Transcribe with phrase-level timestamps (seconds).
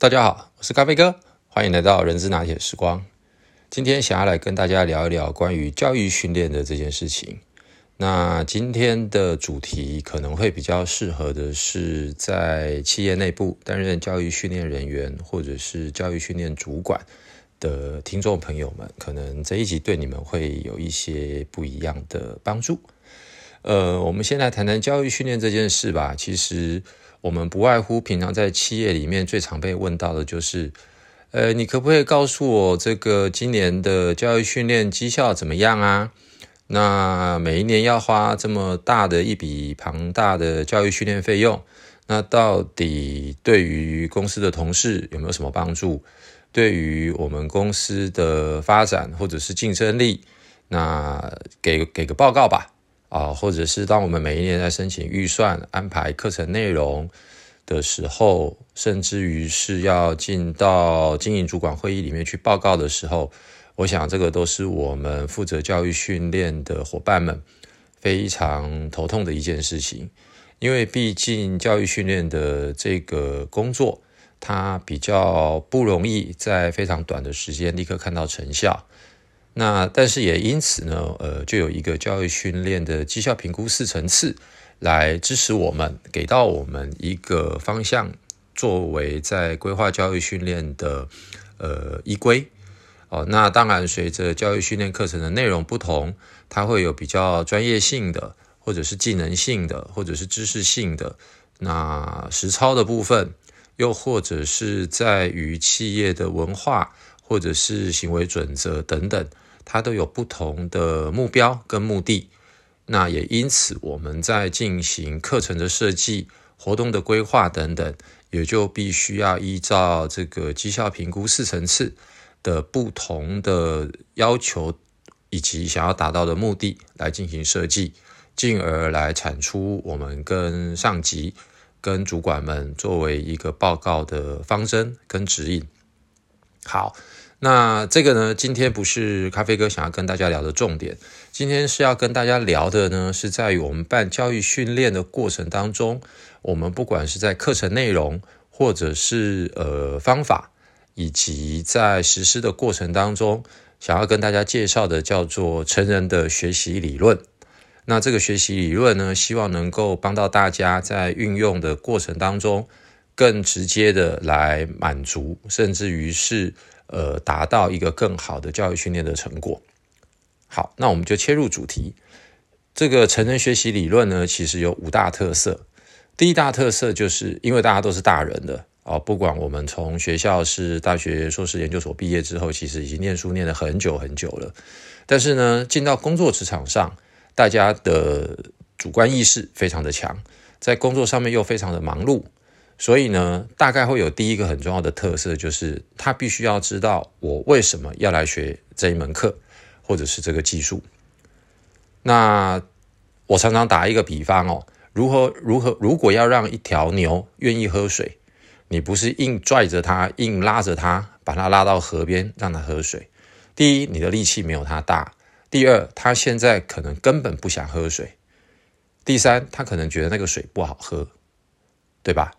[0.00, 1.16] 大家好，我是咖啡哥，
[1.48, 3.04] 欢迎来到人之拿铁时光。
[3.68, 7.40] 今天想要来跟大家聊一聊关于教育训练的这件事情。
[7.96, 17.04] 那今天的主题可能会比较适合的是在企业内部担任教育训练人员或者是教育训练主管
[17.58, 22.78] 的听众朋友们，可能这一集对你们会有一些不一样的帮助。
[23.62, 26.14] 呃，我们先来谈谈教育训练这件事吧。
[26.16, 26.82] 其实
[27.20, 30.72] 我们不外乎平常在企业里面最常被问到的就是，
[31.32, 36.12] 呃，你可不可以告诉我这个今年的教育训练绩效怎么样啊？
[36.68, 41.62] 那每一年要花这么大的一笔庞大的教育训练费用，
[42.06, 46.02] 那到底对于公司的同事有没有什么帮助？
[46.52, 50.22] 对于我们公司的发展或者是竞争力，
[50.68, 52.72] 那给给个报告吧。
[53.08, 57.08] 啊，或者是当我们每一年在申请预算、安排课程内容
[57.64, 63.30] 的时候，甚至于是要进到经营主管会议里面去报告的时候，
[63.76, 67.42] 我想这个都是我们负责教育训练的伙伴们
[68.00, 70.10] 非常头痛的一件事情，
[70.58, 74.00] 因为毕竟教育训练的这个工作，
[74.38, 78.86] 它比较不容易在非常短的时间立刻看到成效。
[79.58, 84.36] 那但是也因此呢，呃，就有一个教育训练的绩效评估四层次
[84.78, 88.12] 来支持我们，给到我们一个方向，
[88.54, 91.08] 作为在规划教育训练的
[91.56, 92.46] 呃依规。
[93.08, 96.14] 哦，那当然随着教育训练课程的内容不同，
[96.48, 101.16] 它会有比较专业性的，或者是技能性的，或者是知识性的，
[101.58, 103.34] 那实操的部分，
[103.74, 109.26] 又或者是在于企业的文化，或者是行为准则等等。
[109.70, 112.30] 它都有不同的目标跟目的，
[112.86, 117.94] 那也因此我们在进行课程的设计、活动的规划等等，
[118.30, 121.94] 也就必须要依照这个绩效评估四层次
[122.42, 124.78] 的不同的要求
[125.28, 127.92] 以及想要达到的目的来进行设计，
[128.34, 131.34] 进而来产出我们跟上级、
[131.82, 135.68] 跟主管们作为一个报告的方针跟指引。
[136.64, 136.96] 好。
[137.40, 140.96] 那这个呢，今天不是咖啡哥想要跟大家聊的重点。
[141.30, 146.00] 今天是要跟大家聊的呢，是在于我们办教育训练的过程当中，
[146.42, 150.50] 我们不管是在课程内容，或者是呃方法，
[150.94, 153.44] 以及在实施的过程当中，
[153.78, 157.16] 想要跟大家介绍的叫做成人的学习理论。
[157.84, 162.66] 那这个学习理论呢，希望能够帮到大家在运用的过程当中，
[163.14, 166.52] 更直接的来满足，甚至于是。
[166.88, 169.62] 呃，达到一个更好的教育训练的成果。
[170.46, 171.94] 好，那我们就切入主题。
[172.74, 175.66] 这个成人学习理论呢，其实有五大特色。
[176.16, 184.54] 第一大特色就是因为大家都是大人的啊，不管我们从学校是大学、硕士、研究所毕业之后，其实已经念书念了很久很久了。
[185.06, 186.96] 但是呢，进到工作职场上，
[187.34, 188.38] 大家的
[188.76, 190.18] 主观意识非常的强，
[190.58, 192.22] 在工作上面又非常的忙碌。
[192.80, 199.36] 所以呢，大概会有第一个很重要的特色，就是他必须要知道我为什么要来学这一门课，
[199.82, 200.80] 或者是这个技术。
[202.02, 202.62] 那
[203.26, 208.18] 我常常打一个比方哦，如何如何，如果要让一条牛愿意喝水，
[208.68, 213.10] 你不是硬拽着它，硬拉着它，把它拉到河边让它喝水。
[213.56, 215.12] 第一，你的力气没有它大；
[215.50, 218.06] 第二，它现在可能根本不想喝水；
[219.04, 221.08] 第三，它可能觉得那个水不好喝，
[222.04, 222.30] 对吧？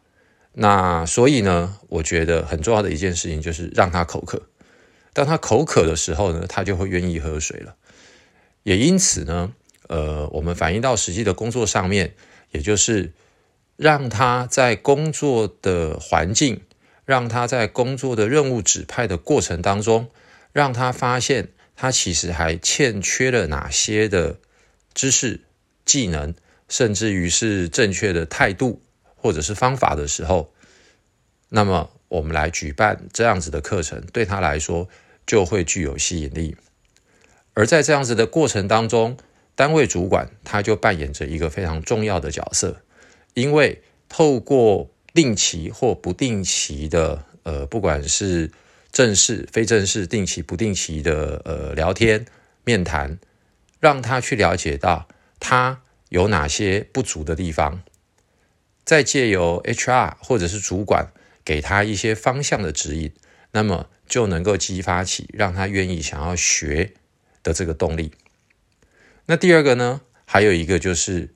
[0.62, 4.42] 那所以呢，我觉得很重要的一件事情就是让他口渴。
[5.14, 7.78] 当他口渴的时候呢，他就会愿意喝水了。
[8.64, 9.54] 也因此呢，
[9.88, 12.14] 呃，我们反映到实际的工作上面，
[12.52, 13.14] 也就是
[13.78, 16.60] 让他在工作的环境，
[17.06, 20.10] 让他在工作的任务指派的过程当中，
[20.52, 24.36] 让他发现他其实还欠缺了哪些的
[24.94, 25.40] 知识、
[25.86, 26.36] 技能，
[26.68, 28.82] 甚至于是正确的态度。
[29.22, 30.52] 或者是方法的时候，
[31.50, 34.88] 那么我们来举办这样子的课程，对他来说
[35.28, 36.56] 就会具有吸引力。
[37.54, 39.18] 而在这样子的过程当中，
[39.56, 42.82] 单位主管他就扮演着一个非常重要的角色，
[43.34, 48.50] 因为透过定期或不定期的，呃，不管是
[48.92, 52.26] 正式、非正式、定期、不定期的，呃，聊天、
[52.64, 53.20] 面谈，
[53.80, 55.08] 让他去了解到
[55.40, 57.82] 他有哪些不足的地方。
[58.90, 61.12] 再借由 HR 或者是主管
[61.46, 63.12] 给他一些方向的指引，
[63.52, 66.94] 那么就能够激发起让他愿意想要学
[67.44, 68.12] 的这个动力。
[69.28, 71.30] 那第二个呢，还有一个就是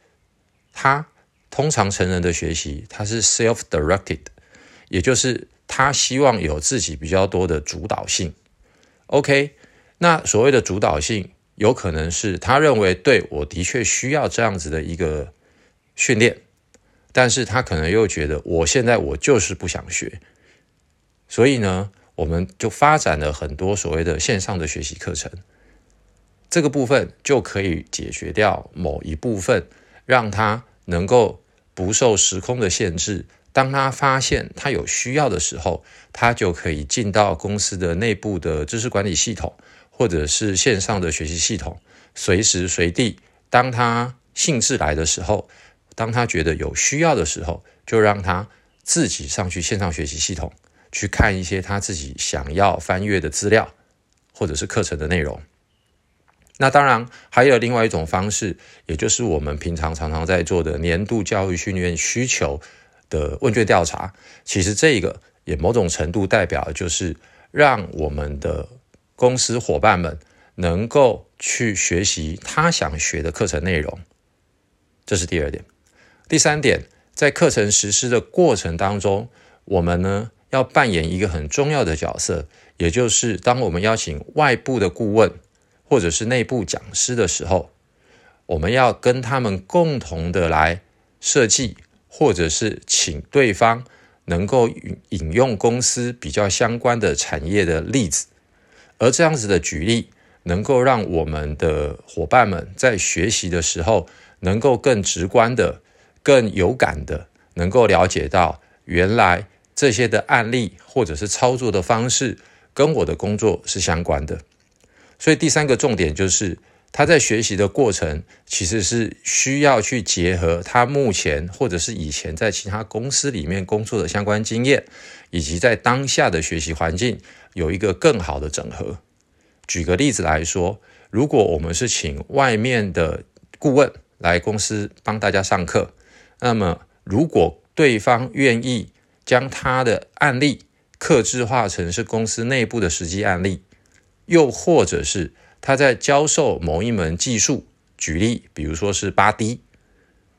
[0.72, 1.06] 他
[1.52, 4.22] 通常成人的学习，他是 self-directed，
[4.90, 8.34] 也就是他希望有自己比较多的主导性。
[9.06, 9.52] OK，
[10.00, 15.32] 那所谓的主导性，有可能是他认为对我的确需要这样子的一个
[15.96, 16.42] 训练，
[17.13, 20.19] 但是他可能又觉得我现在我就是不想学，
[21.30, 25.31] 所以呢，我们就发展了很多所谓的线上的学习课程。
[26.50, 29.68] 这个部分就可以解决掉某一部分，
[30.06, 31.44] 让他能够
[31.74, 33.25] 不受时空的限制。
[33.51, 39.56] 当他发现他有需要的时候，他就可以进到公司的内部的知识管理系统，
[39.92, 41.80] 或者是线上的学习系统，
[42.15, 43.19] 随时随地，
[43.51, 45.48] 当他兴致来的时候，
[45.95, 48.48] 当他觉得有需要的时候，就让他
[48.84, 50.51] 自己上去线上学习系统
[50.92, 53.74] 去看一些他自己想要翻阅的资料，
[54.34, 55.42] 或者是课程的内容。
[56.57, 62.62] 那当然还有另外一种方式，也就是我们平常常常在做的年度教育训练需求
[63.10, 64.13] 的问卷调查。
[64.46, 67.16] 其实这个也某种程度代表就是
[67.50, 68.69] 让我们的
[69.16, 70.19] 公司伙伴们
[70.56, 74.00] 能够去学习他想学的课程内容。
[75.06, 75.66] 这是第二点。
[76.28, 79.30] 第三点，在课程实施的过程当中，
[79.66, 82.48] 我们呢要扮演一个很重要的角色，
[82.78, 85.31] 也就是当我们邀请外部的顾问。
[85.86, 87.70] 或者是内部讲师的时候，
[88.48, 90.81] 我们要跟他们共同的来
[91.20, 91.78] 设计，
[92.08, 93.84] 或者是请对方
[94.25, 94.68] 能够
[95.10, 98.25] 引用公司比较相关的产业的例子，
[98.98, 100.10] 而这样子的举例，
[100.44, 104.08] 能够让我们的伙伴们在学习的时候，
[104.40, 105.83] 能够更直观的、
[106.24, 112.38] 更有感的，能够了解到原来这些的案例或者是操作的方式，
[112.74, 114.40] 跟我的工作是相关的。
[115.20, 116.58] 所以第三个重点就是，
[116.92, 124.84] 他在学习的过程其实是需要去结合他目前或者是以前在其他公司里面工作的相关经验，
[125.31, 127.20] 以及在当下的学习环境
[127.54, 128.98] 有一个更好的整合。
[129.66, 130.80] 举个例子来说，
[131.10, 133.24] 如果我们是请外面的
[133.58, 135.94] 顾问来公司帮大家上课，
[136.44, 138.90] 那么如果对方愿意
[139.24, 140.66] 将他的案例
[141.00, 143.63] 克制化成是公司内部的实际案例。
[144.25, 147.66] 又或者是他在教授某一门技术，
[147.98, 149.60] 举例，比如说是八 D，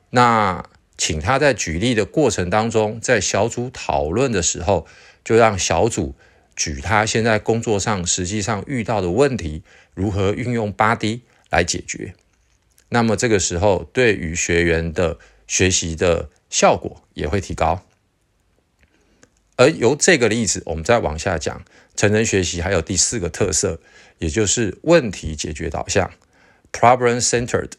[0.09, 0.67] 那
[0.97, 4.87] 请他在举例的过程当中，在小组讨论的时候，
[5.23, 6.15] 就让小组
[6.55, 9.61] 举他现在工作上实际上遇到的问题，
[9.93, 12.15] 如何运用八 D 来解决。
[12.89, 17.85] 那么这个时候，对于学员的学习的效果也会提高。
[19.57, 21.63] 而由这个例子，我们再往下讲。
[21.95, 23.79] 成人学习还有第四个特色，
[24.19, 26.11] 也就是问题解决导向
[26.73, 27.71] （problem-centered）。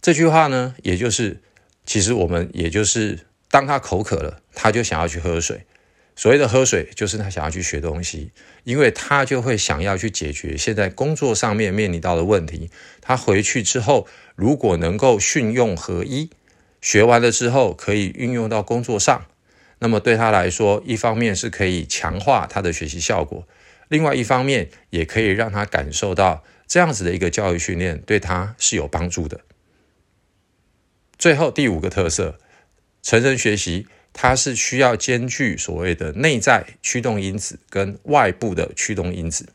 [0.00, 1.40] 这句话呢，也就是
[1.86, 5.64] 其实我们也就是当他口渴了，他就想要去喝水。
[6.16, 8.32] 所谓的喝水，就是他想要去学东西，
[8.64, 12.68] 因为他就会想要去解决现在工作上面面临到的问题。
[13.00, 16.30] 他回去之后，如果能够训用合一，
[16.80, 19.26] 学完了之后可以运用到工作上。
[19.80, 23.48] 那么对他来说，一方面是可以强化他的学习效果，
[23.88, 29.40] 另外一方面也可以让他感受到这样子的一个教育训练对他是有帮助的。
[31.18, 32.38] 最后第五个特色，
[33.02, 39.48] 成人学习它是需要兼具所谓的内在驱动因子跟外部的驱动因子。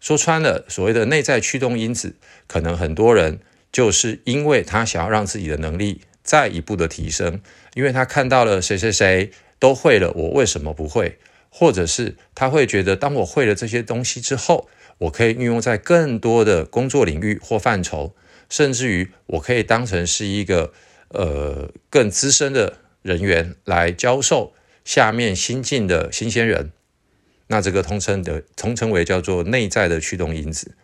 [0.00, 3.40] 说穿了，所谓的内在驱动因子，可能很多人
[3.72, 6.02] 就是因为他想要让自己的能力。
[6.24, 7.40] 再一步的提升，
[7.74, 11.18] 因为他看到了谁谁谁都会了，我为什么不会？
[11.50, 18.14] 或者是他会觉得，当我会了这些东西之后，我可以运用在更多的工作领域或范畴，
[18.48, 20.72] 甚至于我可以当成是一个
[21.08, 26.70] 呃更资深的人员来教授下面新进的新鲜人。
[27.48, 30.76] 那这个通称的通称为叫做内在的驱动因子，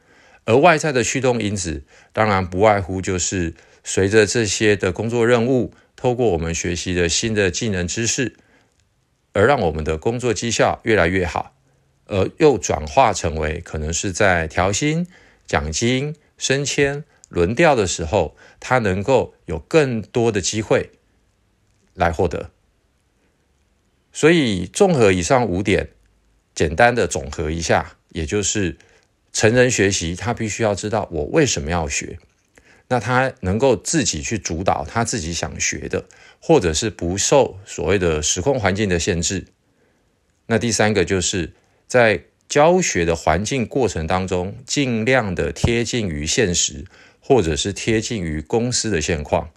[0.49, 3.55] 而外在的驱动因子当然不外乎就是。
[3.85, 8.37] 随着这些的工作任务，透过我们学习的新的技能知识，
[9.33, 11.55] 而让我们的工作绩效越来越好，
[12.05, 15.07] 而又转化成为可能是在调薪、
[15.47, 20.91] 奖金、升迁、轮调的时候，他能够有更多的机会
[21.95, 22.51] 来获得。
[24.13, 25.89] 所以，综合以上五点，
[26.55, 28.77] 简单的总和一下，也就是
[29.39, 32.19] 成人学习，他必须要知道我为什么要学。
[32.89, 36.07] 那他能够自己去主导他自己想学的，
[36.41, 39.47] 或者是不受所谓的时空环境的限制。
[40.47, 41.53] 那第三个就是
[41.87, 46.85] 在教学的环境过程当中，尽量的贴近于现实，
[47.21, 49.51] 或者是贴近于公司的现况。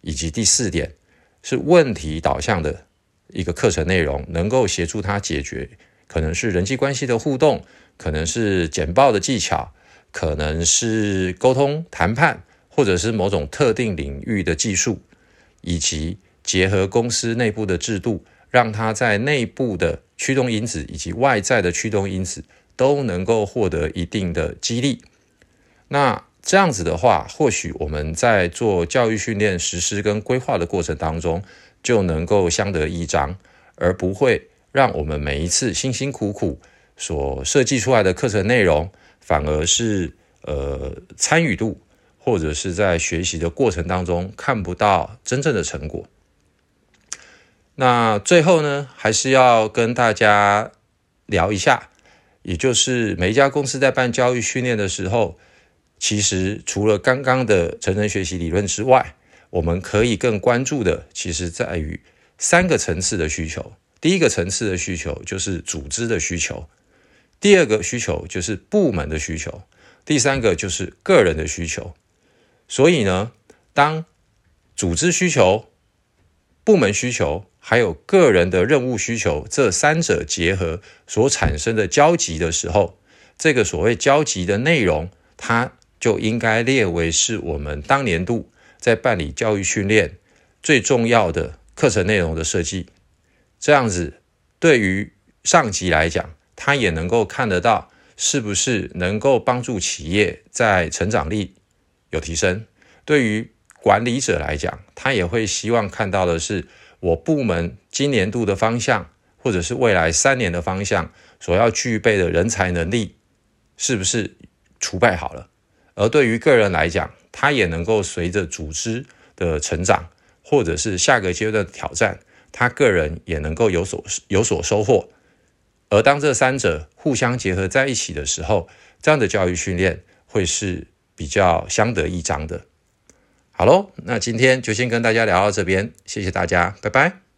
[0.00, 0.94] 以及第四点
[1.42, 2.86] 是问题导向的
[3.28, 5.68] 一个课程内容，能够协助他解决
[6.06, 7.62] 可能是人际关系的互动，
[8.00, 9.74] 可能是简报的技巧，
[10.10, 15.02] 可能是沟通谈判，或者是某种特定领域的技术，
[15.60, 22.42] 以及结合公司内部的制度，让他在内部的驱动因子以及外在的驱动因子
[22.74, 25.02] 都能够获得一定的激励。
[25.88, 31.42] 那这样子的话，或许我们在做教育训练实施跟规划的过程当中，
[31.82, 33.36] 就能够相得益彰，
[33.74, 36.58] 而不会让我们每一次辛辛苦苦
[37.00, 41.80] 所设计出来的课程内容，反而是呃参与度
[42.18, 46.06] 或者是在学习的过程当中看不到真正的成果。
[47.76, 50.70] 那最后呢，还是要跟大家
[51.24, 51.88] 聊一下，
[52.42, 55.38] 也就是每一家公司在办教育训练的时候。
[56.02, 59.16] 其实除了刚刚的成人学习理论之外，
[59.50, 62.00] 我们可以更关注的，其实在于
[62.38, 63.74] 三个层次的需求。
[64.00, 66.66] 第一个层次的需求就是组织的需求，
[67.40, 69.62] 第二个需求就是部门的需求，
[70.04, 71.94] 第三个就是个人的需求。
[72.68, 73.32] 所以呢，
[73.72, 74.04] 当
[74.76, 75.70] 组织需求、
[76.62, 82.98] 部门需求还有个人的任务需求这三者结合所产生的交集的时候，
[83.38, 90.18] 这个所谓交集的内容，它就应该列为是我们当年度在办理教育训练
[90.62, 92.86] 最重要的课程内容的设计。
[93.58, 94.20] 这样子，
[94.58, 101.54] 对于上级来讲，他也能够看得到是不是能够帮助企业在成长力
[102.10, 102.66] 有提升。
[103.06, 103.50] 对于
[103.82, 106.66] 管理者来讲，他也会希望看到的是
[107.00, 113.16] 我部门今年度的方向，或者是未来三年的方向所要具备的人才能力，
[113.78, 114.36] 是不是
[114.78, 115.48] 储备好了。
[115.94, 120.10] 而对于个人来讲，他也能够随着组织的成长，
[120.44, 122.20] 或者是下个阶段的挑战，
[122.52, 125.08] 他个人也能够有所有所收获。
[125.90, 128.68] 而当这三者互相结合在一起的时候，
[129.02, 132.62] 这样的教育训练会是比较相得益彰的。
[133.50, 137.29] 好喽，那今天就先跟大家聊到这边，谢谢大家，拜拜。